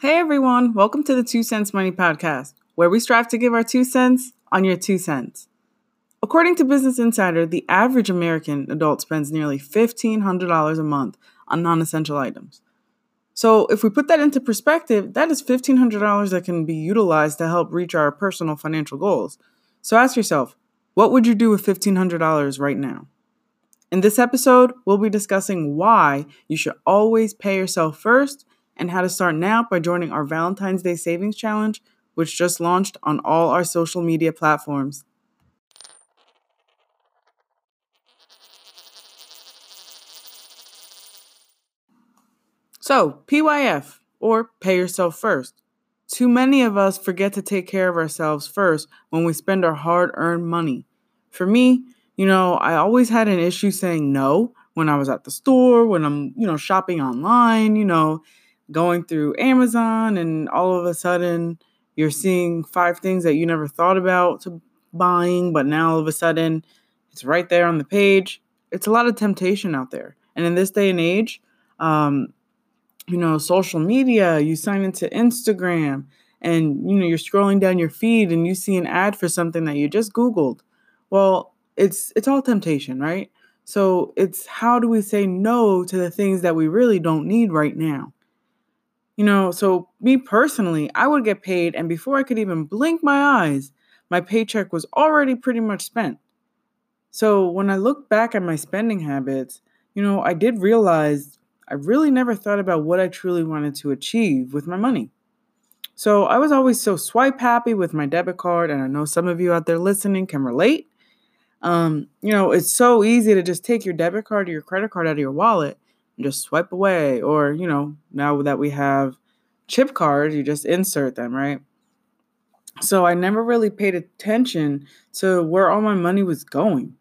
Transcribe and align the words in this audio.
Hey 0.00 0.16
everyone, 0.16 0.72
welcome 0.72 1.04
to 1.04 1.14
the 1.14 1.22
Two 1.22 1.42
Cents 1.42 1.74
Money 1.74 1.92
Podcast, 1.92 2.54
where 2.74 2.88
we 2.88 3.00
strive 3.00 3.28
to 3.28 3.36
give 3.36 3.52
our 3.52 3.62
two 3.62 3.84
cents 3.84 4.32
on 4.50 4.64
your 4.64 4.78
two 4.78 4.96
cents. 4.96 5.46
According 6.22 6.56
to 6.56 6.64
Business 6.64 6.98
Insider, 6.98 7.44
the 7.44 7.66
average 7.68 8.08
American 8.08 8.66
adult 8.70 9.02
spends 9.02 9.30
nearly 9.30 9.58
$1,500 9.58 10.78
a 10.78 10.82
month 10.82 11.18
on 11.48 11.62
non 11.62 11.82
essential 11.82 12.16
items. 12.16 12.62
So, 13.34 13.66
if 13.66 13.84
we 13.84 13.90
put 13.90 14.08
that 14.08 14.20
into 14.20 14.40
perspective, 14.40 15.12
that 15.12 15.30
is 15.30 15.42
$1,500 15.42 16.30
that 16.30 16.44
can 16.46 16.64
be 16.64 16.76
utilized 16.76 17.36
to 17.36 17.48
help 17.48 17.70
reach 17.70 17.94
our 17.94 18.10
personal 18.10 18.56
financial 18.56 18.96
goals. 18.96 19.36
So, 19.82 19.98
ask 19.98 20.16
yourself, 20.16 20.56
what 20.94 21.12
would 21.12 21.26
you 21.26 21.34
do 21.34 21.50
with 21.50 21.66
$1,500 21.66 22.58
right 22.58 22.78
now? 22.78 23.06
In 23.92 24.00
this 24.00 24.18
episode, 24.18 24.72
we'll 24.86 24.96
be 24.96 25.10
discussing 25.10 25.76
why 25.76 26.24
you 26.48 26.56
should 26.56 26.76
always 26.86 27.34
pay 27.34 27.56
yourself 27.56 27.98
first 27.98 28.46
and 28.80 28.90
how 28.90 29.02
to 29.02 29.08
start 29.08 29.36
now 29.36 29.64
by 29.70 29.78
joining 29.78 30.10
our 30.10 30.24
Valentine's 30.24 30.82
Day 30.82 30.96
Savings 30.96 31.36
Challenge, 31.36 31.80
which 32.14 32.36
just 32.36 32.58
launched 32.58 32.96
on 33.02 33.20
all 33.24 33.50
our 33.50 33.62
social 33.62 34.02
media 34.02 34.32
platforms. 34.32 35.04
So, 42.80 43.22
PYF, 43.26 44.00
or 44.18 44.50
pay 44.60 44.76
yourself 44.76 45.18
first. 45.18 45.62
Too 46.08 46.28
many 46.28 46.62
of 46.62 46.76
us 46.76 46.98
forget 46.98 47.32
to 47.34 47.42
take 47.42 47.68
care 47.68 47.88
of 47.88 47.96
ourselves 47.96 48.48
first 48.48 48.88
when 49.10 49.24
we 49.24 49.32
spend 49.32 49.64
our 49.64 49.74
hard 49.74 50.10
earned 50.14 50.48
money. 50.48 50.86
For 51.30 51.46
me, 51.46 51.84
you 52.16 52.26
know, 52.26 52.54
I 52.54 52.74
always 52.74 53.10
had 53.10 53.28
an 53.28 53.38
issue 53.38 53.70
saying 53.70 54.12
no 54.12 54.54
when 54.74 54.88
I 54.88 54.96
was 54.96 55.08
at 55.08 55.24
the 55.24 55.30
store, 55.30 55.86
when 55.86 56.04
I'm, 56.04 56.32
you 56.36 56.46
know, 56.46 56.56
shopping 56.56 57.00
online, 57.00 57.76
you 57.76 57.84
know, 57.84 58.22
going 58.70 59.04
through 59.04 59.34
Amazon 59.38 60.16
and 60.16 60.48
all 60.48 60.78
of 60.78 60.84
a 60.86 60.94
sudden 60.94 61.58
you're 61.96 62.10
seeing 62.10 62.64
five 62.64 62.98
things 63.00 63.24
that 63.24 63.34
you 63.34 63.46
never 63.46 63.66
thought 63.66 63.96
about 63.96 64.46
buying, 64.92 65.52
but 65.52 65.66
now 65.66 65.92
all 65.92 65.98
of 65.98 66.06
a 66.06 66.12
sudden 66.12 66.64
it's 67.12 67.24
right 67.24 67.48
there 67.48 67.66
on 67.66 67.78
the 67.78 67.84
page. 67.84 68.42
It's 68.70 68.86
a 68.86 68.90
lot 68.90 69.06
of 69.06 69.16
temptation 69.16 69.74
out 69.74 69.90
there. 69.90 70.16
And 70.36 70.46
in 70.46 70.54
this 70.54 70.70
day 70.70 70.90
and 70.90 71.00
age, 71.00 71.42
um, 71.78 72.32
you 73.08 73.16
know, 73.16 73.38
social 73.38 73.80
media, 73.80 74.38
you 74.38 74.56
sign 74.56 74.82
into 74.82 75.08
Instagram 75.08 76.06
and 76.40 76.88
you 76.88 76.96
know, 76.96 77.06
you're 77.06 77.18
scrolling 77.18 77.60
down 77.60 77.78
your 77.78 77.90
feed 77.90 78.32
and 78.32 78.46
you 78.46 78.54
see 78.54 78.76
an 78.76 78.86
ad 78.86 79.16
for 79.16 79.28
something 79.28 79.64
that 79.64 79.76
you 79.76 79.88
just 79.88 80.12
Googled. 80.12 80.60
Well, 81.10 81.54
it's 81.76 82.12
it's 82.16 82.28
all 82.28 82.42
temptation, 82.42 83.00
right? 83.00 83.30
So 83.64 84.12
it's 84.16 84.46
how 84.46 84.78
do 84.78 84.88
we 84.88 85.02
say 85.02 85.26
no 85.26 85.84
to 85.84 85.96
the 85.96 86.10
things 86.10 86.42
that 86.42 86.56
we 86.56 86.68
really 86.68 86.98
don't 86.98 87.26
need 87.26 87.52
right 87.52 87.76
now? 87.76 88.12
You 89.20 89.26
know, 89.26 89.50
so 89.50 89.90
me 90.00 90.16
personally, 90.16 90.90
I 90.94 91.06
would 91.06 91.26
get 91.26 91.42
paid, 91.42 91.74
and 91.74 91.90
before 91.90 92.16
I 92.16 92.22
could 92.22 92.38
even 92.38 92.64
blink 92.64 93.02
my 93.04 93.44
eyes, 93.44 93.70
my 94.08 94.22
paycheck 94.22 94.72
was 94.72 94.86
already 94.96 95.34
pretty 95.34 95.60
much 95.60 95.84
spent. 95.84 96.16
So 97.10 97.46
when 97.50 97.68
I 97.68 97.76
look 97.76 98.08
back 98.08 98.34
at 98.34 98.42
my 98.42 98.56
spending 98.56 98.98
habits, 99.00 99.60
you 99.94 100.02
know, 100.02 100.22
I 100.22 100.32
did 100.32 100.62
realize 100.62 101.38
I 101.68 101.74
really 101.74 102.10
never 102.10 102.34
thought 102.34 102.60
about 102.60 102.84
what 102.84 102.98
I 102.98 103.08
truly 103.08 103.44
wanted 103.44 103.74
to 103.74 103.90
achieve 103.90 104.54
with 104.54 104.66
my 104.66 104.78
money. 104.78 105.10
So 105.96 106.24
I 106.24 106.38
was 106.38 106.50
always 106.50 106.80
so 106.80 106.96
swipe 106.96 107.40
happy 107.40 107.74
with 107.74 107.92
my 107.92 108.06
debit 108.06 108.38
card, 108.38 108.70
and 108.70 108.80
I 108.80 108.86
know 108.86 109.04
some 109.04 109.28
of 109.28 109.38
you 109.38 109.52
out 109.52 109.66
there 109.66 109.78
listening 109.78 110.28
can 110.28 110.44
relate. 110.44 110.88
Um, 111.60 112.08
you 112.22 112.32
know, 112.32 112.52
it's 112.52 112.72
so 112.72 113.04
easy 113.04 113.34
to 113.34 113.42
just 113.42 113.66
take 113.66 113.84
your 113.84 113.92
debit 113.92 114.24
card 114.24 114.48
or 114.48 114.52
your 114.52 114.62
credit 114.62 114.90
card 114.90 115.06
out 115.06 115.12
of 115.12 115.18
your 115.18 115.30
wallet 115.30 115.76
just 116.18 116.42
swipe 116.42 116.72
away. 116.72 117.20
Or, 117.20 117.52
you 117.52 117.66
know, 117.66 117.96
now 118.12 118.40
that 118.42 118.58
we 118.58 118.70
have 118.70 119.16
chip 119.66 119.94
cards, 119.94 120.34
you 120.34 120.42
just 120.42 120.64
insert 120.64 121.14
them, 121.14 121.34
right? 121.34 121.60
So 122.80 123.04
I 123.04 123.14
never 123.14 123.44
really 123.44 123.70
paid 123.70 123.94
attention 123.94 124.86
to 125.14 125.42
where 125.42 125.70
all 125.70 125.82
my 125.82 125.94
money 125.94 126.22
was 126.22 126.44
going. 126.44 126.96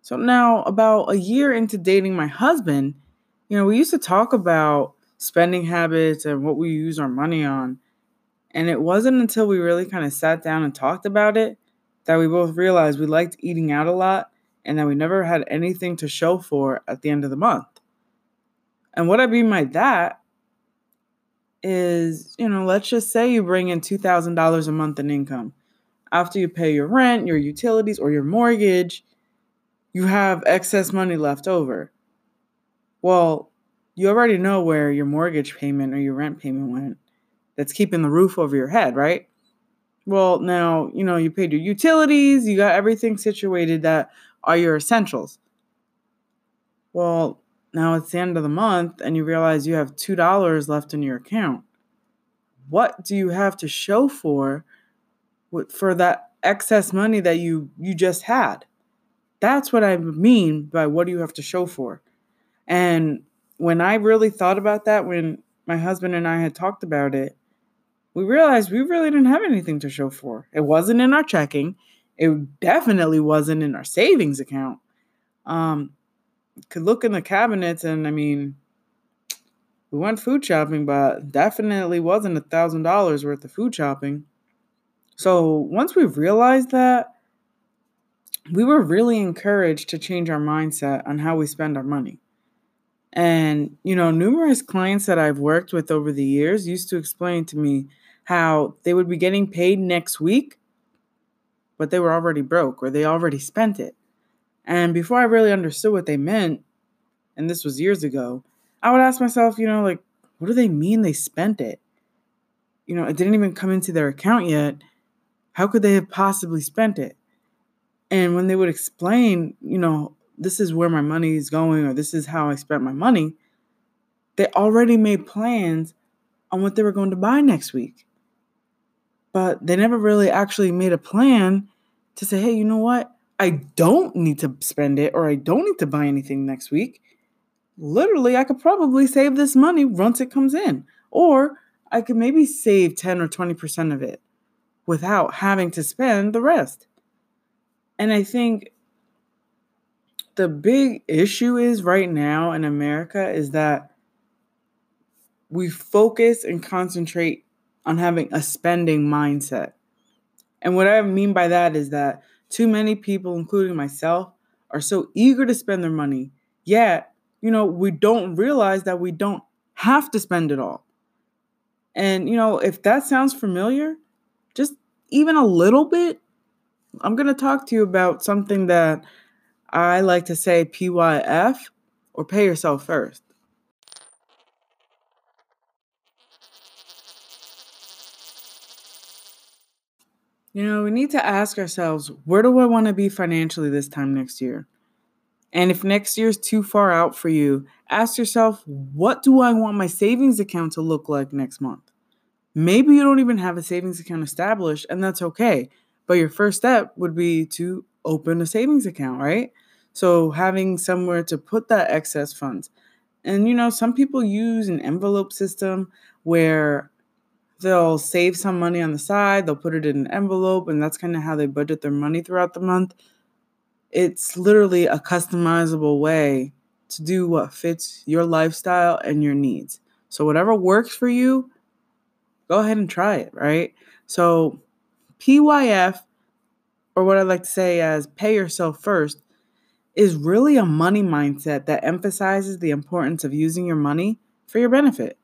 So 0.00 0.16
now, 0.16 0.62
about 0.62 1.10
a 1.10 1.18
year 1.18 1.52
into 1.52 1.76
dating 1.76 2.14
my 2.14 2.28
husband, 2.28 2.94
you 3.48 3.58
know, 3.58 3.66
we 3.66 3.76
used 3.76 3.90
to 3.90 3.98
talk 3.98 4.32
about 4.32 4.94
spending 5.18 5.64
habits 5.64 6.24
and 6.24 6.44
what 6.44 6.56
we 6.56 6.70
use 6.70 6.98
our 6.98 7.08
money 7.08 7.44
on. 7.44 7.78
And 8.52 8.70
it 8.70 8.80
wasn't 8.80 9.20
until 9.20 9.46
we 9.46 9.58
really 9.58 9.84
kind 9.84 10.04
of 10.04 10.12
sat 10.12 10.42
down 10.42 10.62
and 10.62 10.74
talked 10.74 11.04
about 11.04 11.36
it 11.36 11.58
that 12.04 12.16
we 12.16 12.26
both 12.26 12.56
realized 12.56 12.98
we 12.98 13.06
liked 13.06 13.36
eating 13.40 13.70
out 13.70 13.86
a 13.86 13.92
lot 13.92 14.30
and 14.64 14.78
that 14.78 14.86
we 14.86 14.94
never 14.94 15.24
had 15.24 15.44
anything 15.48 15.96
to 15.96 16.08
show 16.08 16.38
for 16.38 16.82
at 16.88 17.02
the 17.02 17.10
end 17.10 17.24
of 17.24 17.30
the 17.30 17.36
month. 17.36 17.66
And 18.98 19.06
what 19.06 19.20
I 19.20 19.28
mean 19.28 19.48
by 19.48 19.62
that 19.64 20.20
is, 21.62 22.34
you 22.36 22.48
know, 22.48 22.64
let's 22.64 22.88
just 22.88 23.12
say 23.12 23.32
you 23.32 23.44
bring 23.44 23.68
in 23.68 23.80
$2,000 23.80 24.68
a 24.68 24.72
month 24.72 24.98
in 24.98 25.08
income. 25.08 25.52
After 26.10 26.40
you 26.40 26.48
pay 26.48 26.74
your 26.74 26.88
rent, 26.88 27.28
your 27.28 27.36
utilities, 27.36 28.00
or 28.00 28.10
your 28.10 28.24
mortgage, 28.24 29.04
you 29.92 30.06
have 30.06 30.42
excess 30.46 30.92
money 30.92 31.16
left 31.16 31.46
over. 31.46 31.92
Well, 33.00 33.52
you 33.94 34.08
already 34.08 34.36
know 34.36 34.62
where 34.62 34.90
your 34.90 35.06
mortgage 35.06 35.56
payment 35.56 35.94
or 35.94 36.00
your 36.00 36.14
rent 36.14 36.40
payment 36.40 36.72
went. 36.72 36.98
That's 37.54 37.72
keeping 37.72 38.02
the 38.02 38.10
roof 38.10 38.36
over 38.36 38.56
your 38.56 38.68
head, 38.68 38.96
right? 38.96 39.28
Well, 40.06 40.40
now, 40.40 40.90
you 40.92 41.04
know, 41.04 41.18
you 41.18 41.30
paid 41.30 41.52
your 41.52 41.60
utilities, 41.60 42.48
you 42.48 42.56
got 42.56 42.74
everything 42.74 43.16
situated 43.16 43.82
that 43.82 44.10
are 44.42 44.56
your 44.56 44.74
essentials. 44.76 45.38
Well, 46.92 47.40
now 47.72 47.94
it's 47.94 48.10
the 48.12 48.18
end 48.18 48.36
of 48.36 48.42
the 48.42 48.48
month 48.48 49.00
and 49.00 49.16
you 49.16 49.24
realize 49.24 49.66
you 49.66 49.74
have 49.74 49.96
$2 49.96 50.68
left 50.68 50.94
in 50.94 51.02
your 51.02 51.16
account. 51.16 51.64
What 52.68 53.04
do 53.04 53.16
you 53.16 53.30
have 53.30 53.56
to 53.58 53.68
show 53.68 54.08
for 54.08 54.64
for 55.70 55.94
that 55.94 56.30
excess 56.42 56.92
money 56.92 57.20
that 57.20 57.38
you 57.38 57.70
you 57.78 57.94
just 57.94 58.22
had? 58.22 58.66
That's 59.40 59.72
what 59.72 59.84
I 59.84 59.96
mean 59.96 60.64
by 60.64 60.86
what 60.86 61.06
do 61.06 61.12
you 61.12 61.20
have 61.20 61.32
to 61.34 61.42
show 61.42 61.66
for? 61.66 62.02
And 62.66 63.22
when 63.56 63.80
I 63.80 63.94
really 63.94 64.30
thought 64.30 64.58
about 64.58 64.84
that 64.84 65.06
when 65.06 65.42
my 65.66 65.76
husband 65.76 66.14
and 66.14 66.26
I 66.26 66.40
had 66.40 66.54
talked 66.54 66.82
about 66.82 67.14
it, 67.14 67.36
we 68.14 68.24
realized 68.24 68.70
we 68.70 68.80
really 68.80 69.10
didn't 69.10 69.26
have 69.26 69.44
anything 69.44 69.78
to 69.80 69.88
show 69.88 70.10
for. 70.10 70.48
It 70.52 70.62
wasn't 70.62 71.00
in 71.00 71.14
our 71.14 71.22
checking. 71.22 71.76
It 72.16 72.58
definitely 72.60 73.20
wasn't 73.20 73.62
in 73.62 73.74
our 73.74 73.84
savings 73.84 74.40
account. 74.40 74.80
Um, 75.46 75.92
could 76.68 76.82
look 76.82 77.04
in 77.04 77.12
the 77.12 77.22
cabinets 77.22 77.84
and 77.84 78.06
I 78.06 78.10
mean 78.10 78.56
we 79.90 79.98
went 79.98 80.20
food 80.20 80.44
shopping, 80.44 80.84
but 80.84 81.32
definitely 81.32 82.00
wasn't 82.00 82.36
a 82.36 82.42
thousand 82.42 82.82
dollars 82.82 83.24
worth 83.24 83.44
of 83.44 83.52
food 83.52 83.74
shopping. 83.74 84.24
So 85.16 85.52
once 85.56 85.96
we 85.96 86.04
realized 86.04 86.70
that, 86.70 87.14
we 88.52 88.64
were 88.64 88.80
really 88.80 89.18
encouraged 89.18 89.88
to 89.90 89.98
change 89.98 90.30
our 90.30 90.40
mindset 90.40 91.06
on 91.06 91.18
how 91.18 91.36
we 91.36 91.46
spend 91.46 91.76
our 91.76 91.82
money. 91.82 92.18
And, 93.12 93.76
you 93.82 93.96
know, 93.96 94.10
numerous 94.10 94.62
clients 94.62 95.06
that 95.06 95.18
I've 95.18 95.38
worked 95.38 95.72
with 95.72 95.90
over 95.90 96.12
the 96.12 96.24
years 96.24 96.68
used 96.68 96.88
to 96.90 96.96
explain 96.96 97.44
to 97.46 97.58
me 97.58 97.88
how 98.24 98.76
they 98.82 98.94
would 98.94 99.08
be 99.08 99.16
getting 99.16 99.50
paid 99.50 99.78
next 99.78 100.20
week, 100.20 100.58
but 101.78 101.90
they 101.90 101.98
were 101.98 102.12
already 102.12 102.42
broke 102.42 102.82
or 102.82 102.90
they 102.90 103.04
already 103.04 103.38
spent 103.38 103.80
it. 103.80 103.96
And 104.68 104.92
before 104.92 105.18
I 105.18 105.24
really 105.24 105.50
understood 105.50 105.92
what 105.92 106.04
they 106.04 106.18
meant, 106.18 106.60
and 107.38 107.48
this 107.48 107.64
was 107.64 107.80
years 107.80 108.04
ago, 108.04 108.44
I 108.82 108.92
would 108.92 109.00
ask 109.00 109.18
myself, 109.18 109.58
you 109.58 109.66
know, 109.66 109.82
like, 109.82 109.98
what 110.38 110.48
do 110.48 110.52
they 110.52 110.68
mean 110.68 111.00
they 111.00 111.14
spent 111.14 111.62
it? 111.62 111.80
You 112.86 112.94
know, 112.94 113.04
it 113.04 113.16
didn't 113.16 113.34
even 113.34 113.54
come 113.54 113.70
into 113.70 113.92
their 113.92 114.08
account 114.08 114.46
yet. 114.46 114.76
How 115.52 115.68
could 115.68 115.80
they 115.80 115.94
have 115.94 116.10
possibly 116.10 116.60
spent 116.60 116.98
it? 116.98 117.16
And 118.10 118.34
when 118.34 118.46
they 118.46 118.56
would 118.56 118.68
explain, 118.68 119.56
you 119.62 119.78
know, 119.78 120.14
this 120.36 120.60
is 120.60 120.74
where 120.74 120.90
my 120.90 121.00
money 121.00 121.36
is 121.36 121.48
going 121.48 121.86
or 121.86 121.94
this 121.94 122.12
is 122.12 122.26
how 122.26 122.50
I 122.50 122.54
spent 122.54 122.82
my 122.82 122.92
money, 122.92 123.34
they 124.36 124.46
already 124.48 124.98
made 124.98 125.26
plans 125.26 125.94
on 126.52 126.60
what 126.62 126.76
they 126.76 126.82
were 126.82 126.92
going 126.92 127.10
to 127.10 127.16
buy 127.16 127.40
next 127.40 127.72
week. 127.72 128.06
But 129.32 129.66
they 129.66 129.76
never 129.76 129.96
really 129.96 130.30
actually 130.30 130.72
made 130.72 130.92
a 130.92 130.98
plan 130.98 131.68
to 132.16 132.26
say, 132.26 132.40
hey, 132.40 132.52
you 132.52 132.64
know 132.64 132.78
what? 132.78 133.17
I 133.38 133.50
don't 133.50 134.16
need 134.16 134.40
to 134.40 134.56
spend 134.60 134.98
it 134.98 135.14
or 135.14 135.28
I 135.28 135.36
don't 135.36 135.64
need 135.64 135.78
to 135.78 135.86
buy 135.86 136.06
anything 136.06 136.44
next 136.44 136.70
week, 136.70 137.00
literally, 137.78 138.36
I 138.36 138.44
could 138.44 138.58
probably 138.58 139.06
save 139.06 139.36
this 139.36 139.54
money 139.54 139.84
once 139.84 140.20
it 140.20 140.30
comes 140.30 140.54
in. 140.54 140.84
Or 141.10 141.58
I 141.90 142.02
could 142.02 142.16
maybe 142.16 142.44
save 142.44 142.96
10 142.96 143.20
or 143.20 143.28
20% 143.28 143.94
of 143.94 144.02
it 144.02 144.20
without 144.84 145.34
having 145.34 145.70
to 145.72 145.82
spend 145.82 146.34
the 146.34 146.40
rest. 146.40 146.86
And 147.98 148.12
I 148.12 148.22
think 148.22 148.72
the 150.34 150.48
big 150.48 151.02
issue 151.08 151.56
is 151.56 151.82
right 151.82 152.10
now 152.10 152.52
in 152.52 152.64
America 152.64 153.30
is 153.30 153.52
that 153.52 153.92
we 155.50 155.68
focus 155.68 156.44
and 156.44 156.62
concentrate 156.62 157.44
on 157.86 157.98
having 157.98 158.28
a 158.32 158.42
spending 158.42 159.08
mindset. 159.08 159.72
And 160.60 160.76
what 160.76 160.88
I 160.88 161.00
mean 161.02 161.32
by 161.32 161.48
that 161.48 161.74
is 161.74 161.90
that 161.90 162.22
too 162.48 162.68
many 162.68 162.94
people, 162.94 163.36
including 163.36 163.76
myself, 163.76 164.32
are 164.70 164.80
so 164.80 165.10
eager 165.14 165.46
to 165.46 165.54
spend 165.54 165.82
their 165.82 165.90
money, 165.90 166.32
yet, 166.64 167.12
you 167.40 167.50
know, 167.50 167.64
we 167.64 167.90
don't 167.90 168.34
realize 168.36 168.84
that 168.84 169.00
we 169.00 169.10
don't 169.12 169.42
have 169.74 170.10
to 170.10 170.20
spend 170.20 170.50
it 170.52 170.58
all. 170.58 170.84
And, 171.94 172.28
you 172.28 172.36
know, 172.36 172.58
if 172.58 172.82
that 172.82 173.04
sounds 173.04 173.32
familiar, 173.32 173.96
just 174.54 174.74
even 175.10 175.36
a 175.36 175.46
little 175.46 175.84
bit, 175.84 176.20
I'm 177.00 177.16
going 177.16 177.26
to 177.26 177.34
talk 177.34 177.66
to 177.68 177.74
you 177.74 177.82
about 177.82 178.24
something 178.24 178.66
that 178.66 179.04
I 179.70 180.00
like 180.00 180.26
to 180.26 180.36
say 180.36 180.64
PYF 180.64 181.56
or 182.12 182.24
pay 182.24 182.44
yourself 182.44 182.84
first. 182.84 183.22
You 190.52 190.64
know, 190.64 190.82
we 190.82 190.90
need 190.90 191.10
to 191.10 191.24
ask 191.24 191.58
ourselves 191.58 192.10
where 192.24 192.42
do 192.42 192.58
I 192.58 192.66
want 192.66 192.86
to 192.86 192.92
be 192.92 193.08
financially 193.08 193.70
this 193.70 193.88
time 193.88 194.14
next 194.14 194.40
year? 194.40 194.66
And 195.52 195.70
if 195.70 195.84
next 195.84 196.18
year 196.18 196.28
is 196.28 196.38
too 196.38 196.62
far 196.62 196.92
out 196.92 197.16
for 197.16 197.28
you, 197.28 197.66
ask 197.90 198.18
yourself 198.18 198.62
what 198.66 199.22
do 199.22 199.40
I 199.40 199.52
want 199.52 199.76
my 199.76 199.86
savings 199.86 200.40
account 200.40 200.72
to 200.72 200.80
look 200.80 201.08
like 201.08 201.32
next 201.32 201.60
month? 201.60 201.90
Maybe 202.54 202.94
you 202.94 203.04
don't 203.04 203.20
even 203.20 203.38
have 203.38 203.56
a 203.56 203.62
savings 203.62 204.00
account 204.00 204.24
established, 204.24 204.86
and 204.90 205.02
that's 205.02 205.22
okay. 205.22 205.68
But 206.06 206.14
your 206.14 206.30
first 206.30 206.58
step 206.58 206.92
would 206.96 207.14
be 207.14 207.46
to 207.46 207.84
open 208.04 208.40
a 208.40 208.46
savings 208.46 208.86
account, 208.86 209.20
right? 209.20 209.52
So 209.92 210.30
having 210.30 210.78
somewhere 210.78 211.22
to 211.24 211.38
put 211.38 211.68
that 211.68 211.90
excess 211.90 212.32
funds. 212.32 212.70
And 213.24 213.48
you 213.48 213.54
know, 213.54 213.70
some 213.70 213.94
people 213.94 214.24
use 214.24 214.68
an 214.68 214.80
envelope 214.80 215.32
system 215.32 215.90
where 216.22 216.90
they'll 217.60 217.98
save 217.98 218.36
some 218.36 218.58
money 218.58 218.80
on 218.80 218.92
the 218.92 218.98
side, 218.98 219.46
they'll 219.46 219.56
put 219.56 219.74
it 219.74 219.86
in 219.86 219.96
an 220.06 220.10
envelope, 220.12 220.68
and 220.68 220.82
that's 220.82 220.98
kind 220.98 221.16
of 221.16 221.22
how 221.22 221.36
they 221.36 221.46
budget 221.46 221.80
their 221.82 221.90
money 221.90 222.22
throughout 222.22 222.54
the 222.54 222.60
month. 222.60 222.94
It's 223.90 224.36
literally 224.36 224.86
a 224.86 224.98
customizable 224.98 226.00
way 226.00 226.52
to 226.90 227.02
do 227.02 227.28
what 227.28 227.52
fits 227.52 228.02
your 228.06 228.24
lifestyle 228.24 228.98
and 229.04 229.22
your 229.22 229.34
needs. 229.34 229.80
So, 230.08 230.24
whatever 230.24 230.54
works 230.54 230.94
for 230.94 231.08
you, 231.08 231.50
go 232.48 232.58
ahead 232.60 232.78
and 232.78 232.88
try 232.88 233.16
it, 233.16 233.30
right? 233.34 233.74
So, 234.06 234.60
PYF, 235.18 236.00
or 236.96 237.04
what 237.04 237.18
I 237.18 237.22
like 237.22 237.42
to 237.42 237.50
say 237.50 237.80
as 237.80 238.06
pay 238.08 238.34
yourself 238.34 238.82
first, 238.82 239.22
is 239.96 240.16
really 240.16 240.56
a 240.56 240.66
money 240.66 241.02
mindset 241.02 241.66
that 241.66 241.84
emphasizes 241.84 242.58
the 242.60 242.70
importance 242.70 243.24
of 243.24 243.34
using 243.34 243.66
your 243.66 243.76
money 243.76 244.18
for 244.48 244.58
your 244.60 244.70
benefit. 244.70 245.17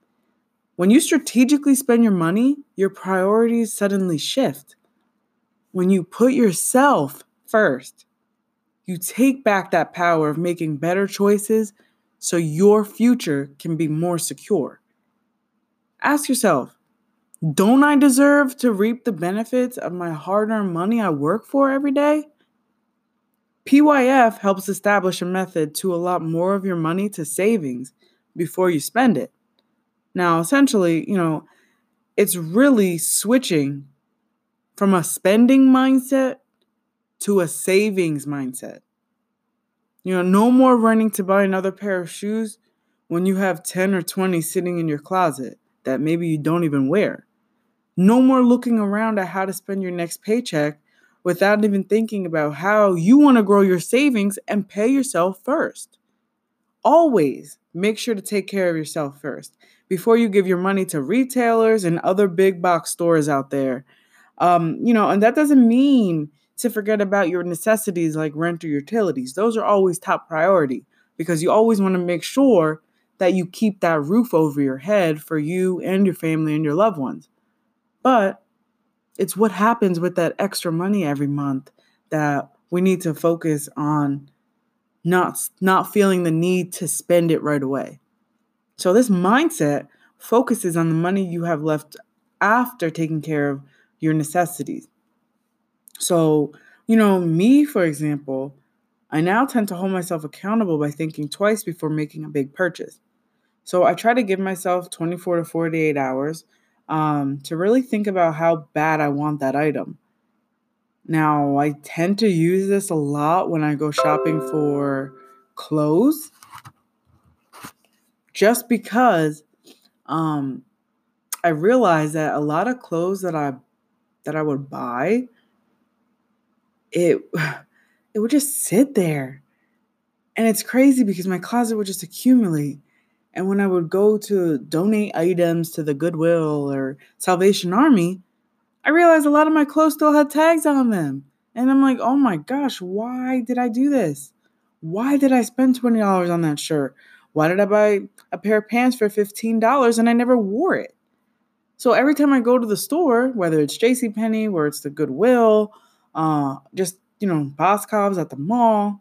When 0.77 0.91
you 0.91 1.01
strategically 1.01 1.75
spend 1.75 2.03
your 2.03 2.13
money, 2.13 2.57
your 2.75 2.91
priorities 2.91 3.73
suddenly 3.73 4.19
shift. 4.19 4.75
When 5.71 5.89
you 5.89 6.03
put 6.03 6.33
yourself 6.33 7.23
first, 7.47 8.07
you 8.85 8.99
take 8.99 9.45
back 9.45 9.71
that 9.71 9.93
power 9.93 10.29
of 10.29 10.37
making 10.37 10.79
better 10.79 11.07
choices 11.07 11.73
so 12.19 12.37
your 12.37 12.85
future 12.85 13.51
can 13.59 13.77
be 13.77 13.87
more 13.87 14.19
secure. 14.19 14.81
Ask 16.03 16.29
yourself 16.29 16.77
don't 17.53 17.85
I 17.85 17.97
deserve 17.97 18.57
to 18.59 18.73
reap 18.73 19.05
the 19.05 19.13
benefits 19.13 19.77
of 19.77 19.93
my 19.93 20.13
hard 20.13 20.51
earned 20.51 20.73
money 20.73 21.01
I 21.01 21.11
work 21.11 21.45
for 21.45 21.71
every 21.71 21.93
day? 21.93 22.25
PYF 23.67 24.39
helps 24.39 24.69
establish 24.69 25.21
a 25.21 25.27
method 25.27 25.75
to 25.77 25.95
allot 25.95 26.23
more 26.23 26.55
of 26.55 26.65
your 26.65 26.77
money 26.77 27.09
to 27.11 27.25
savings 27.25 27.93
before 28.37 28.71
you 28.71 28.81
spend 28.81 29.19
it. 29.19 29.31
Now, 30.15 30.41
essentially, 30.41 31.09
you 31.09 31.17
know, 31.17 31.45
it's 32.17 32.37
really 32.37 32.99
switching 32.99 33.89
from 34.77 34.95
a 34.95 35.05
spending 35.05 35.67
mindset 35.67 36.37
to 37.21 37.41
a 37.41 37.49
savings 37.49 38.27
mindset. 38.27 38.81
You 40.03 40.15
know, 40.15 40.23
no 40.23 40.51
more 40.51 40.77
running 40.77 41.11
to 41.13 41.25
buy 41.25 41.43
another 41.43 41.73
pair 41.73 42.01
of 42.01 42.11
shoes 42.11 42.59
when 43.09 43.27
you 43.27 43.37
have 43.37 43.63
10 43.63 43.95
or 43.95 44.03
20 44.03 44.41
sitting 44.41 44.79
in 44.79 44.89
your 44.89 44.99
closet 44.99 45.59
that 45.85 46.01
maybe 46.01 46.29
you 46.29 46.39
don't 46.39 46.65
even 46.65 46.89
wear. 46.89 47.27
No 47.97 48.21
more 48.21 48.43
looking 48.43 48.79
around 48.79 49.19
at 49.19 49.29
how 49.29 49.45
to 49.45 49.53
spend 49.53 49.83
your 49.83 49.93
next 49.93 50.23
paycheck 50.23 50.81
without 51.23 51.65
even 51.65 51.85
thinking 51.85 52.27
about 52.27 52.57
how 52.57 52.95
you 52.95 53.19
want 53.19 53.37
to 53.39 53.43
grow 53.43 53.63
your 53.63 53.81
savings 53.81 54.39
and 54.47 54.69
pay 54.69 54.87
yourself 54.87 55.41
first. 55.43 55.99
Always 56.85 57.59
make 57.73 57.99
sure 57.99 58.15
to 58.15 58.23
take 58.23 58.47
care 58.47 58.71
of 58.71 58.77
yourself 58.77 59.21
first 59.21 59.57
before 59.89 60.17
you 60.17 60.29
give 60.29 60.47
your 60.47 60.59
money 60.59 60.85
to 60.87 61.01
retailers 61.01 61.85
and 61.85 61.99
other 62.01 62.29
big 62.29 62.63
box 62.63 62.91
stores 62.91 63.29
out 63.29 63.51
there. 63.51 63.85
Um, 64.39 64.79
you 64.83 64.93
know, 64.93 65.11
and 65.11 65.23
that 65.23 65.35
doesn't 65.35 65.67
mean 65.67 66.31
to 66.57 66.71
forget 66.71 67.01
about 67.01 67.29
your 67.29 67.43
necessities 67.43 68.17
like 68.17 68.33
rent 68.35 68.65
or 68.65 68.69
utilities. 68.69 69.35
Those 69.35 69.57
are 69.57 69.65
always 69.65 69.99
top 69.99 70.29
priority 70.29 70.85
because 71.17 71.43
you 71.43 71.51
always 71.51 71.81
want 71.81 71.95
to 71.95 71.99
make 72.01 72.23
sure 72.23 72.83
that 73.19 73.35
you 73.35 73.47
keep 73.47 73.81
that 73.81 74.01
roof 74.01 74.35
over 74.35 74.61
your 74.61 74.79
head 74.79 75.23
for 75.23 75.39
you 75.39 75.81
and 75.81 76.05
your 76.07 76.15
family 76.15 76.55
and 76.55 76.65
your 76.65 76.75
loved 76.75 76.99
ones. 76.99 77.29
But 78.03 78.43
it's 79.19 79.37
what 79.37 79.53
happens 79.53 80.01
with 80.01 80.17
that 80.17 80.35
extra 80.39 80.73
money 80.73 81.05
every 81.05 81.29
month 81.29 81.71
that 82.11 82.51
we 82.71 82.81
need 82.81 83.01
to 83.03 83.15
focus 83.15 83.69
on 83.77 84.29
not 85.05 85.39
not 85.61 85.93
feeling 85.93 86.23
the 86.23 86.31
need 86.31 86.73
to 86.75 86.89
spend 86.89 87.31
it 87.31 87.43
right 87.43 87.63
away. 87.63 88.01
So 88.77 88.93
this 88.93 89.11
mindset 89.11 89.87
focuses 90.19 90.77
on 90.77 90.89
the 90.89 90.95
money 90.95 91.25
you 91.25 91.45
have 91.45 91.63
left 91.63 91.97
after 92.41 92.91
taking 92.91 93.21
care 93.21 93.51
of 93.51 93.61
your 94.01 94.15
necessities. 94.15 94.89
So, 95.99 96.53
you 96.87 96.97
know, 96.97 97.21
me 97.21 97.65
for 97.65 97.85
example, 97.85 98.57
I 99.11 99.21
now 99.21 99.47
tend 99.47 99.69
to 99.69 99.77
hold 99.77 99.93
myself 99.93 100.25
accountable 100.25 100.79
by 100.79 100.91
thinking 100.91 101.29
twice 101.29 101.63
before 101.63 101.91
making 101.91 102.25
a 102.25 102.29
big 102.29 102.53
purchase. 102.53 102.99
So 103.63 103.85
I 103.85 103.95
try 103.95 104.13
to 104.15 104.23
give 104.23 104.41
myself 104.41 104.91
24 104.91 105.37
to 105.37 105.45
48 105.45 105.97
hours 105.97 106.45
um, 106.89 107.39
to 107.45 107.57
really 107.57 107.81
think 107.83 108.07
about 108.07 108.35
how 108.35 108.69
bad 108.75 109.01
I 109.01 109.09
want 109.09 109.41
that 109.41 109.57
item. 109.57 109.99
Now, 111.07 111.59
I 111.59 111.73
tend 111.83 112.19
to 112.21 112.29
use 112.29 112.69
this 112.69 112.91
a 112.91 112.95
lot 112.95 113.51
when 113.51 113.63
I 113.63 113.75
go 113.75 113.91
shopping 113.91 114.41
for 114.41 115.13
clothes 115.55 116.31
just 118.33 118.69
because 118.69 119.43
um, 120.07 120.63
I 121.43 121.49
realized 121.49 122.15
that 122.15 122.35
a 122.35 122.41
lot 122.41 122.69
of 122.69 122.81
clothes 122.81 123.21
that 123.23 123.35
I 123.35 123.55
that 124.25 124.35
I 124.35 124.43
would 124.43 124.71
buy 124.71 125.29
it 126.95 127.21
it 128.15 128.19
would 128.21 128.31
just 128.31 128.63
sit 128.63 128.95
there. 128.95 129.43
And 130.37 130.49
it's 130.49 130.63
crazy 130.63 131.05
because 131.05 131.29
my 131.29 131.39
closet 131.39 131.77
would 131.77 131.87
just 131.87 132.03
accumulate. 132.03 132.79
And 133.35 133.49
when 133.49 133.61
I 133.61 133.67
would 133.67 133.89
go 133.89 134.17
to 134.19 134.59
donate 134.59 135.15
items 135.15 135.71
to 135.73 135.83
the 135.83 135.95
Goodwill 135.95 136.73
or 136.73 136.97
Salvation 137.19 137.73
Army, 137.73 138.21
I 138.85 138.91
realized 138.91 139.27
a 139.27 139.31
lot 139.31 139.47
of 139.47 139.53
my 139.53 139.65
clothes 139.65 139.95
still 139.95 140.13
had 140.13 140.31
tags 140.31 140.67
on 140.67 140.91
them. 140.91 141.25
And 141.55 141.71
I'm 141.71 141.81
like, 141.81 141.99
oh 142.01 142.17
my 142.17 142.37
gosh, 142.37 142.81
why 142.81 143.41
did 143.41 143.59
I 143.59 143.69
do 143.69 143.89
this? 143.89 144.33
Why 144.81 145.17
did 145.17 145.33
I 145.33 145.43
spend 145.43 145.81
$20 145.81 146.31
on 146.31 146.43
that 146.43 146.59
shirt? 146.61 146.95
Why 147.33 147.49
did 147.49 147.61
I 147.61 147.65
buy 147.65 148.01
a 148.33 148.39
pair 148.39 148.59
of 148.59 148.69
pants 148.69 148.97
for 148.97 149.09
$15 149.09 149.99
and 149.99 150.09
I 150.09 150.13
never 150.13 150.37
wore 150.37 150.75
it? 150.75 150.95
So 151.77 151.93
every 151.93 152.15
time 152.15 152.33
I 152.33 152.41
go 152.41 152.59
to 152.59 152.67
the 152.67 152.77
store, 152.77 153.29
whether 153.29 153.61
it's 153.61 153.79
JCPenney, 153.79 154.51
where 154.51 154.67
it's 154.67 154.81
the 154.81 154.91
Goodwill, 154.91 155.73
uh, 156.15 156.57
just, 156.75 156.99
you 157.21 157.27
know, 157.27 157.51
Boscov's 157.57 158.19
at 158.19 158.31
the 158.31 158.37
mall, 158.37 159.01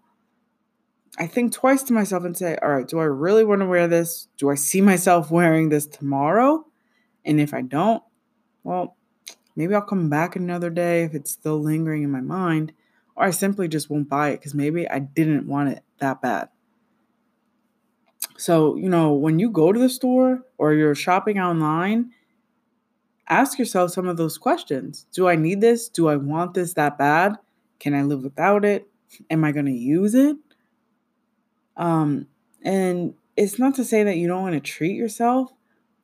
I 1.18 1.28
think 1.28 1.54
twice 1.54 1.84
to 1.84 1.94
myself 1.94 2.24
and 2.24 2.36
say, 2.36 2.58
all 2.62 2.70
right, 2.70 2.88
do 2.88 3.00
I 3.00 3.04
really 3.04 3.44
want 3.44 3.62
to 3.62 3.68
wear 3.68 3.88
this? 3.88 4.28
Do 4.38 4.50
I 4.50 4.56
see 4.56 4.82
myself 4.82 5.30
wearing 5.30 5.70
this 5.70 5.86
tomorrow? 5.86 6.66
And 7.24 7.40
if 7.40 7.54
I 7.54 7.62
don't, 7.62 8.02
well, 8.64 8.98
maybe 9.56 9.76
I'll 9.76 9.82
come 9.82 10.10
back 10.10 10.36
another 10.36 10.70
day 10.70 11.04
if 11.04 11.14
it's 11.14 11.32
still 11.32 11.60
lingering 11.60 12.04
in 12.04 12.12
my 12.12 12.22
mind, 12.22 12.74
or 13.16 13.26
I 13.26 13.32
simply 13.32 13.68
just 13.68 13.90
won't 13.90 14.10
buy 14.10 14.30
it 14.30 14.38
because 14.38 14.54
maybe 14.54 14.88
I 14.90 15.00
didn't 15.00 15.48
want 15.48 15.70
it 15.70 15.84
that 16.00 16.22
bad. 16.22 16.50
So, 18.38 18.76
you 18.76 18.90
know, 18.90 19.14
when 19.14 19.40
you 19.40 19.50
go 19.50 19.72
to 19.72 19.80
the 19.80 19.90
store 19.90 20.44
or 20.58 20.74
you're 20.74 20.96
shopping 20.96 21.40
online, 21.40 22.12
ask 23.30 23.60
yourself 23.60 23.92
some 23.92 24.08
of 24.08 24.18
those 24.18 24.38
questions. 24.38 25.06
Do 25.14 25.28
I 25.28 25.36
need 25.36 25.62
this? 25.62 25.88
Do 25.88 26.08
I 26.10 26.16
want 26.16 26.54
this 26.54 26.74
that 26.74 26.98
bad? 26.98 27.36
Can 27.80 27.94
I 27.94 28.02
live 28.02 28.24
without 28.24 28.66
it? 28.66 28.88
Am 29.30 29.44
I 29.44 29.52
going 29.52 29.68
to 29.68 29.72
use 29.72 30.16
it? 30.16 30.36
Um, 31.78 32.28
and 32.64 33.14
it's 33.36 33.60
not 33.60 33.76
to 33.76 33.86
say 33.86 34.04
that 34.04 34.18
you 34.18 34.28
don't 34.28 34.42
want 34.42 34.56
to 34.56 34.60
treat 34.60 34.96
yourself. 34.96 35.52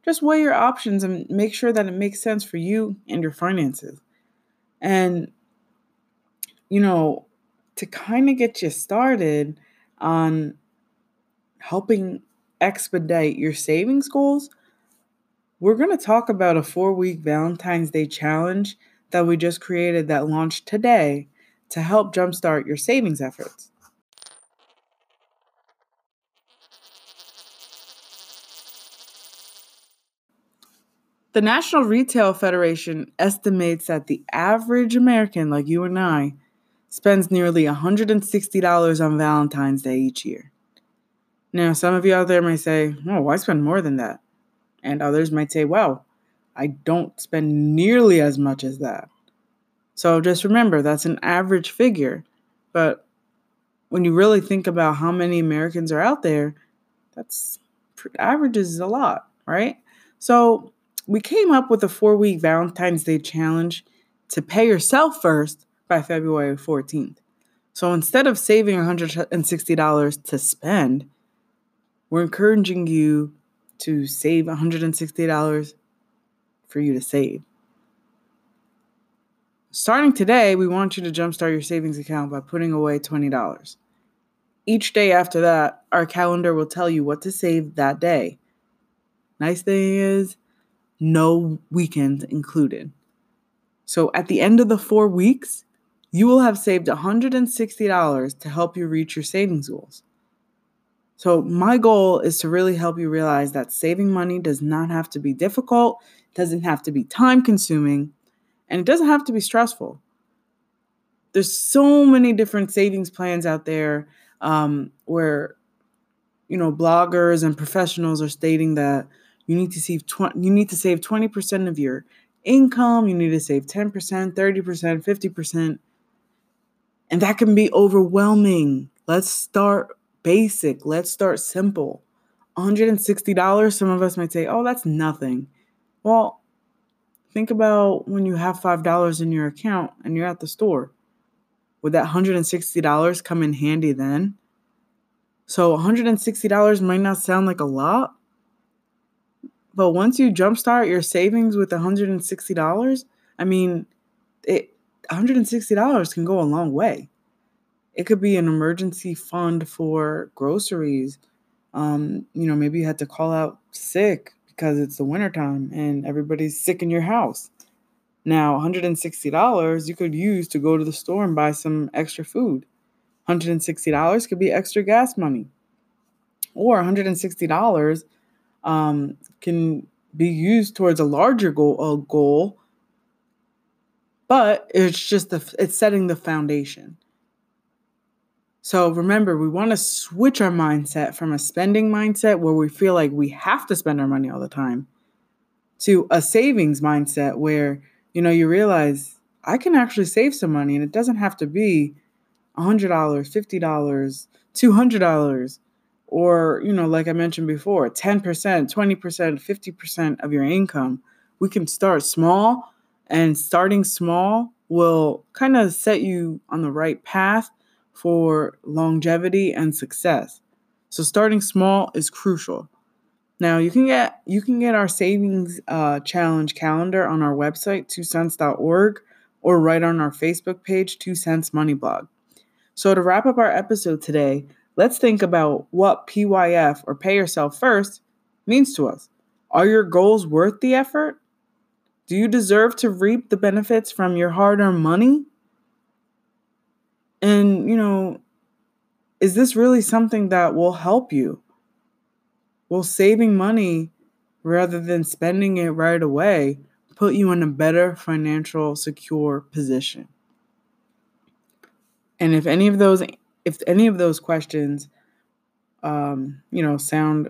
Just 0.10 0.24
weigh 0.24 0.42
your 0.42 0.56
options 0.56 1.04
and 1.04 1.30
make 1.30 1.54
sure 1.54 1.72
that 1.72 1.86
it 1.86 1.94
makes 1.94 2.20
sense 2.20 2.44
for 2.44 2.58
you 2.58 2.96
and 3.08 3.22
your 3.22 3.32
finances. 3.32 4.02
And, 4.82 5.32
you 6.68 6.80
know, 6.80 7.28
to 7.76 7.86
kind 7.86 8.28
of 8.28 8.36
get 8.36 8.64
you 8.64 8.72
started 8.72 9.60
on 10.00 10.56
helping 11.60 12.24
expedite 12.60 13.36
your 13.36 13.54
savings 13.54 14.10
goals, 14.10 14.50
we're 15.60 15.76
going 15.76 15.96
to 15.96 16.04
talk 16.04 16.28
about 16.28 16.58
a 16.58 16.64
four 16.64 16.92
week 16.92 17.20
Valentine's 17.20 17.92
Day 17.92 18.08
challenge 18.08 18.80
that 19.12 19.28
we 19.28 19.38
just 19.38 19.62
created 19.62 20.08
that 20.08 20.28
launched 20.28 20.66
today 20.66 21.28
to 21.70 21.84
help 21.84 22.16
jumpstart 22.16 22.66
your 22.66 22.78
savings 22.78 23.22
efforts. 23.22 23.70
The 31.40 31.46
National 31.46 31.84
Retail 31.84 32.34
Federation 32.34 33.14
estimates 33.18 33.86
that 33.86 34.08
the 34.08 34.26
average 34.34 34.98
American, 34.98 35.50
like 35.50 35.70
you 35.70 35.86
and 35.86 35.98
I, 35.98 36.34
spends 36.90 37.32
nearly 37.32 37.64
$160 37.64 39.06
on 39.06 39.18
Valentine's 39.18 39.82
Day 39.82 40.00
each 40.00 40.26
year. 40.26 40.52
Now, 41.54 41.72
some 41.72 41.94
of 41.94 42.06
you 42.06 42.14
out 42.14 42.28
there 42.28 42.42
may 42.42 42.58
say, 42.58 42.94
oh, 43.08 43.22
why 43.22 43.38
spend 43.38 43.64
more 43.64 43.82
than 43.82 43.96
that? 43.96 44.20
And 44.84 45.02
others 45.02 45.32
might 45.32 45.50
say, 45.50 45.64
well, 45.64 46.06
I 46.58 46.68
don't 46.68 47.18
spend 47.22 47.74
nearly 47.74 48.20
as 48.20 48.38
much 48.38 48.66
as 48.66 48.80
that. 48.80 49.08
So 49.96 50.20
just 50.20 50.44
remember, 50.44 50.82
that's 50.82 51.06
an 51.06 51.20
average 51.24 51.72
figure. 51.72 52.26
But 52.74 53.08
when 53.88 54.04
you 54.04 54.14
really 54.14 54.42
think 54.42 54.68
about 54.68 54.98
how 54.98 55.14
many 55.14 55.40
Americans 55.40 55.94
are 55.94 56.02
out 56.02 56.22
there, 56.22 56.56
that's 57.16 57.60
average 58.18 58.58
is 58.58 58.82
a 58.82 58.88
lot, 58.88 59.30
right? 59.46 59.78
So 60.20 60.74
we 61.10 61.20
came 61.20 61.50
up 61.50 61.72
with 61.72 61.84
a 61.84 61.90
four 61.90 62.16
week 62.16 62.40
Valentine's 62.40 63.04
Day 63.04 63.18
challenge 63.18 63.84
to 64.28 64.44
pay 64.44 64.68
yourself 64.68 65.20
first 65.20 65.66
by 65.88 66.04
February 66.04 66.56
14th. 66.56 67.18
So 67.74 67.94
instead 67.94 68.28
of 68.28 68.38
saving 68.38 68.78
$160 68.78 70.24
to 70.24 70.38
spend, 70.38 71.10
we're 72.12 72.22
encouraging 72.22 72.86
you 72.86 73.34
to 73.80 74.06
save 74.06 74.46
$160 74.46 75.74
for 76.68 76.80
you 76.80 76.94
to 76.94 77.02
save. 77.02 77.42
Starting 79.72 80.14
today, 80.14 80.56
we 80.56 80.68
want 80.68 80.96
you 80.96 81.02
to 81.02 81.12
jumpstart 81.12 81.50
your 81.50 81.62
savings 81.62 81.98
account 81.98 82.30
by 82.30 82.40
putting 82.40 82.72
away 82.72 83.00
$20. 83.00 83.78
Each 84.68 84.94
day 84.94 85.12
after 85.12 85.42
that, 85.42 85.82
our 85.92 86.06
calendar 86.06 86.54
will 86.54 86.68
tell 86.68 86.88
you 86.90 87.04
what 87.04 87.24
to 87.24 87.32
save 87.32 87.74
that 87.76 88.00
day. 88.00 88.38
Nice 89.40 89.64
thing 89.64 89.96
is, 89.96 90.38
no 91.00 91.60
weekends 91.72 92.24
included. 92.26 92.92
So 93.86 94.12
at 94.14 94.28
the 94.28 94.42
end 94.42 94.60
of 94.60 94.70
the 94.70 94.78
four 94.78 95.08
weeks, 95.08 95.66
you 96.12 96.28
will 96.28 96.40
have 96.42 96.58
saved 96.58 96.88
$160 96.88 98.40
to 98.40 98.50
help 98.50 98.78
you 98.78 98.88
reach 98.88 99.16
your 99.16 99.24
savings 99.24 99.70
goals. 99.70 100.04
So, 101.20 101.42
my 101.42 101.78
goal 101.78 102.22
is 102.22 102.38
to 102.40 102.50
really 102.50 102.78
help 102.78 102.98
you 102.98 103.10
realize 103.10 103.52
that 103.52 103.74
saving 103.74 104.10
money 104.10 104.40
does 104.40 104.62
not 104.62 104.90
have 104.90 105.10
to 105.10 105.20
be 105.20 105.34
difficult, 105.34 106.02
doesn't 106.34 106.62
have 106.62 106.82
to 106.84 106.94
be 106.94 107.04
time 107.04 107.44
consuming, 107.44 108.14
and 108.70 108.80
it 108.80 108.86
doesn't 108.86 109.08
have 109.08 109.26
to 109.26 109.34
be 109.34 109.42
stressful. 109.42 110.00
There's 111.34 111.52
so 111.52 112.06
many 112.06 112.32
different 112.32 112.72
savings 112.72 113.10
plans 113.10 113.46
out 113.46 113.66
there 113.66 114.08
um, 114.40 114.92
where, 115.04 115.56
you 116.48 116.58
know, 116.58 116.72
bloggers 116.72 117.44
and 117.44 117.58
professionals 117.58 118.22
are 118.22 118.30
stating 118.30 118.76
that 118.76 119.06
you 119.50 119.56
need 119.56 119.72
to 119.72 119.82
save 119.82 120.06
20, 120.06 120.40
you 120.40 120.52
need 120.52 120.70
to 120.70 120.76
save 120.76 121.02
20% 121.02 121.68
of 121.68 121.80
your 121.80 122.06
income, 122.44 123.08
you 123.08 123.16
need 123.16 123.32
to 123.32 123.40
save 123.40 123.66
10%, 123.66 123.92
30%, 124.34 125.04
50%. 125.04 125.80
And 127.10 127.22
that 127.22 127.38
can 127.40 127.56
be 127.56 127.74
overwhelming. 127.74 128.92
Let's 129.08 129.30
start 129.30 129.98
basic. 130.22 130.86
Let's 130.86 131.10
start 131.10 131.40
simple. 131.40 132.04
$160, 132.58 133.74
some 133.74 133.90
of 133.90 134.02
us 134.02 134.18
might 134.18 134.32
say, 134.32 134.46
oh, 134.46 134.64
that's 134.64 134.86
nothing. 134.86 135.48
Well, 136.04 136.42
think 137.34 137.50
about 137.50 138.08
when 138.08 138.26
you 138.26 138.36
have 138.36 138.60
$5 138.60 139.22
in 139.22 139.32
your 139.32 139.48
account 139.48 139.92
and 140.04 140.16
you're 140.16 140.28
at 140.28 140.40
the 140.40 140.48
store. 140.48 140.92
Would 141.82 141.94
that 141.94 142.08
$160 142.08 143.24
come 143.24 143.42
in 143.42 143.54
handy 143.54 143.94
then? 143.94 144.36
So 145.46 145.76
$160 145.76 146.82
might 146.82 147.02
not 147.02 147.18
sound 147.18 147.48
like 147.48 147.60
a 147.60 147.66
lot, 147.66 148.14
but 149.80 149.92
once 149.92 150.20
you 150.20 150.30
jumpstart 150.30 150.90
your 150.90 151.02
savings 151.02 151.56
with 151.56 151.70
$160, 151.70 153.06
I 153.40 153.44
mean, 153.46 153.86
it 154.44 154.76
$160 155.10 156.14
can 156.14 156.26
go 156.26 156.42
a 156.42 156.44
long 156.44 156.74
way. 156.74 157.08
It 157.94 158.04
could 158.04 158.20
be 158.20 158.36
an 158.36 158.48
emergency 158.48 159.14
fund 159.14 159.70
for 159.70 160.32
groceries. 160.36 161.18
Um, 161.74 162.26
you 162.34 162.46
know, 162.46 162.58
maybe 162.58 162.80
you 162.80 162.86
had 162.86 162.98
to 162.98 163.06
call 163.06 163.32
out 163.32 163.60
sick 163.72 164.34
because 164.50 164.78
it's 164.78 164.98
the 164.98 165.06
wintertime 165.06 165.72
and 165.74 166.06
everybody's 166.06 166.60
sick 166.60 166.84
in 166.84 166.90
your 166.90 167.00
house. 167.00 167.50
Now, 168.26 168.60
$160 168.60 169.88
you 169.88 169.96
could 169.96 170.14
use 170.14 170.50
to 170.50 170.60
go 170.60 170.76
to 170.76 170.84
the 170.84 170.92
store 170.92 171.24
and 171.24 171.38
buy 171.38 171.54
some 171.54 171.90
extra 171.94 172.26
food. 172.26 172.66
$160 173.30 174.28
could 174.28 174.40
be 174.40 174.52
extra 174.52 174.84
gas 174.84 175.18
money. 175.18 175.48
Or 176.54 176.84
$160 176.84 178.04
um, 178.66 179.18
can 179.42 179.88
be 180.16 180.28
used 180.28 180.76
towards 180.76 181.00
a 181.00 181.06
larger 181.06 181.52
goal, 181.52 181.94
a 181.94 181.98
goal 181.98 182.60
but 184.30 184.70
it's 184.74 185.06
just 185.06 185.32
the 185.32 185.56
it's 185.58 185.78
setting 185.78 186.08
the 186.08 186.16
foundation. 186.16 186.96
So 188.62 188.92
remember, 188.92 189.36
we 189.36 189.50
want 189.50 189.72
to 189.72 189.78
switch 189.78 190.40
our 190.40 190.52
mindset 190.52 191.16
from 191.16 191.34
a 191.34 191.40
spending 191.40 191.92
mindset 191.92 192.40
where 192.40 192.54
we 192.54 192.70
feel 192.70 192.94
like 192.94 193.12
we 193.12 193.30
have 193.30 193.66
to 193.68 193.76
spend 193.76 194.00
our 194.00 194.08
money 194.08 194.30
all 194.30 194.40
the 194.40 194.48
time 194.48 194.88
to 195.80 196.06
a 196.12 196.22
savings 196.22 196.80
mindset 196.80 197.38
where, 197.38 197.82
you 198.14 198.22
know, 198.22 198.30
you 198.30 198.48
realize 198.48 199.20
I 199.44 199.58
can 199.58 199.76
actually 199.76 200.06
save 200.06 200.36
some 200.36 200.54
money 200.54 200.76
and 200.76 200.84
it 200.84 200.92
doesn't 200.92 201.16
have 201.16 201.36
to 201.38 201.48
be 201.48 201.96
$100, 202.56 202.88
$50, 202.88 204.28
$200 204.54 205.60
or, 206.10 206.62
you 206.66 206.74
know, 206.74 206.88
like 206.88 207.08
I 207.08 207.14
mentioned 207.14 207.46
before, 207.48 207.88
10%, 207.88 208.22
20%, 208.24 208.96
50% 208.98 210.20
of 210.22 210.34
your 210.34 210.44
income. 210.44 211.04
We 211.40 211.50
can 211.50 211.68
start 211.68 212.04
small 212.04 212.74
and 213.08 213.38
starting 213.38 213.84
small 213.84 214.54
will 214.70 215.24
kind 215.34 215.56
of 215.56 215.74
set 215.74 216.02
you 216.02 216.42
on 216.50 216.64
the 216.64 216.72
right 216.72 217.04
path 217.04 217.52
for 217.94 218.58
longevity 218.64 219.54
and 219.54 219.76
success. 219.76 220.42
So 220.90 221.04
starting 221.04 221.42
small 221.42 221.92
is 221.94 222.10
crucial. 222.10 222.70
Now 223.40 223.60
you 223.60 223.72
can 223.72 223.86
get 223.86 224.22
you 224.26 224.42
can 224.42 224.60
get 224.60 224.76
our 224.76 224.88
savings 224.88 225.62
uh, 225.68 226.00
challenge 226.02 226.56
calendar 226.56 227.08
on 227.08 227.22
our 227.22 227.34
website 227.34 227.88
twocents.org 227.88 229.00
or 229.42 229.60
right 229.60 229.84
on 229.84 230.02
our 230.02 230.12
Facebook 230.12 230.64
page 230.64 230.98
Two 230.98 231.16
Cents 231.16 231.54
Money 231.54 231.74
Blog. 231.74 232.08
So 232.74 232.96
to 232.96 233.02
wrap 233.02 233.26
up 233.26 233.38
our 233.38 233.52
episode 233.52 234.02
today, 234.02 234.46
let's 234.80 234.98
think 234.98 235.22
about 235.22 235.68
what 235.72 236.08
PYF 236.08 236.86
or 236.88 236.96
pay 236.96 237.14
yourself 237.14 237.60
first 237.60 238.02
means 238.48 238.74
to 238.76 238.88
us. 238.88 239.10
Are 239.52 239.68
your 239.68 239.84
goals 239.84 240.26
worth 240.26 240.62
the 240.62 240.74
effort? 240.74 241.20
Do 242.08 242.16
you 242.16 242.30
deserve 242.30 242.78
to 242.78 242.90
reap 242.90 243.30
the 243.30 243.36
benefits 243.36 243.92
from 243.92 244.16
your 244.16 244.30
hard 244.30 244.62
earned 244.62 244.80
money? 244.80 245.26
And, 247.22 247.70
you 247.70 247.76
know, 247.76 248.22
is 249.20 249.36
this 249.36 249.54
really 249.54 249.82
something 249.82 250.30
that 250.30 250.56
will 250.56 250.72
help 250.72 251.12
you? 251.12 251.44
Will 252.70 252.84
saving 252.84 253.36
money 253.36 253.92
rather 254.44 254.80
than 254.80 255.04
spending 255.04 255.58
it 255.58 255.72
right 255.72 256.02
away 256.02 256.60
put 256.96 257.16
you 257.16 257.34
in 257.34 257.44
a 257.44 257.48
better 257.48 257.98
financial 257.98 258.78
secure 258.78 259.42
position? 259.42 260.08
And 262.18 262.34
if 262.34 262.48
any 262.48 262.68
of 262.68 262.78
those 262.78 263.04
if 263.50 263.58
any 263.68 263.88
of 263.88 263.98
those 263.98 264.20
questions 264.20 264.88
um, 265.84 266.42
you 266.52 266.62
know, 266.62 266.78
sound 266.78 267.30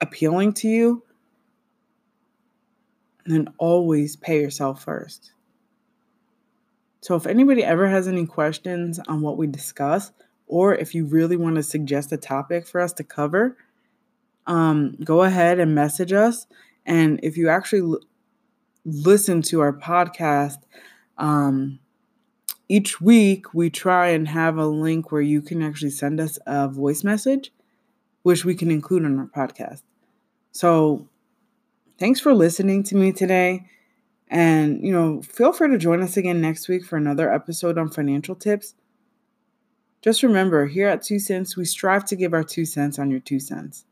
appealing 0.00 0.52
to 0.54 0.68
you, 0.68 1.02
then 3.26 3.48
always 3.58 4.16
pay 4.16 4.40
yourself 4.40 4.82
first. 4.82 5.32
So, 7.02 7.14
if 7.14 7.26
anybody 7.26 7.64
ever 7.64 7.88
has 7.88 8.08
any 8.08 8.26
questions 8.26 8.98
on 9.08 9.20
what 9.20 9.36
we 9.36 9.46
discuss, 9.46 10.12
or 10.46 10.74
if 10.74 10.94
you 10.94 11.06
really 11.06 11.36
want 11.36 11.56
to 11.56 11.62
suggest 11.62 12.12
a 12.12 12.16
topic 12.16 12.66
for 12.66 12.80
us 12.80 12.92
to 12.94 13.04
cover, 13.04 13.56
um, 14.46 14.96
go 15.04 15.22
ahead 15.22 15.58
and 15.58 15.74
message 15.74 16.12
us. 16.12 16.46
And 16.84 17.20
if 17.22 17.36
you 17.36 17.48
actually 17.48 17.82
l- 17.82 18.00
listen 18.84 19.42
to 19.42 19.60
our 19.60 19.72
podcast, 19.72 20.58
um, 21.18 21.78
each 22.70 23.00
week 23.00 23.52
we 23.52 23.68
try 23.68 24.08
and 24.08 24.28
have 24.28 24.56
a 24.56 24.66
link 24.66 25.12
where 25.12 25.20
you 25.20 25.42
can 25.42 25.62
actually 25.62 25.90
send 25.90 26.20
us 26.20 26.38
a 26.46 26.68
voice 26.68 27.04
message, 27.04 27.52
which 28.22 28.44
we 28.44 28.54
can 28.54 28.70
include 28.70 29.04
on 29.04 29.18
our 29.18 29.26
podcast. 29.26 29.82
So 30.52 31.08
Thanks 32.00 32.18
for 32.18 32.32
listening 32.32 32.82
to 32.84 32.96
me 32.96 33.12
today. 33.12 33.66
And, 34.28 34.82
you 34.82 34.90
know, 34.90 35.20
feel 35.20 35.52
free 35.52 35.68
to 35.68 35.76
join 35.76 36.00
us 36.00 36.16
again 36.16 36.40
next 36.40 36.66
week 36.66 36.82
for 36.82 36.96
another 36.96 37.30
episode 37.30 37.76
on 37.76 37.90
financial 37.90 38.34
tips. 38.34 38.74
Just 40.00 40.22
remember, 40.22 40.64
here 40.66 40.88
at 40.88 41.02
Two 41.02 41.18
Cents, 41.18 41.58
we 41.58 41.66
strive 41.66 42.06
to 42.06 42.16
give 42.16 42.32
our 42.32 42.42
two 42.42 42.64
cents 42.64 42.98
on 42.98 43.10
your 43.10 43.20
two 43.20 43.38
cents. 43.38 43.84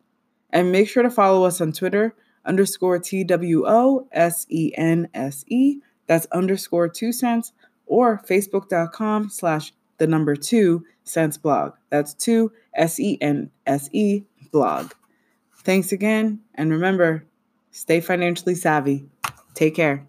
And 0.49 0.73
make 0.73 0.89
sure 0.89 1.03
to 1.03 1.11
follow 1.11 1.45
us 1.45 1.61
on 1.61 1.73
Twitter, 1.73 2.15
underscore 2.47 2.99
T 2.99 3.25
W 3.25 3.65
O 3.67 4.09
S 4.11 4.47
E 4.49 4.73
N 4.75 5.11
S 5.13 5.45
E. 5.49 5.81
That's 6.07 6.25
underscore 6.33 6.89
two 6.89 7.13
sense, 7.13 7.53
or 7.89 8.23
facebook.com 8.29 9.31
slash 9.31 9.73
the 9.99 10.07
number 10.07 10.37
two 10.37 10.85
sense 11.05 11.37
blog. 11.37 11.73
That's 11.91 12.15
two 12.15 12.53
S 12.75 13.01
E 13.01 13.19
N 13.21 13.51
S 13.67 13.89
E 13.93 14.25
blog. 14.53 14.93
Thanks 15.65 15.93
again, 15.93 16.41
and 16.55 16.71
remember, 16.71 17.25
Stay 17.79 18.01
financially 18.01 18.57
savvy. 18.57 19.07
Take 19.55 19.77
care. 19.77 20.08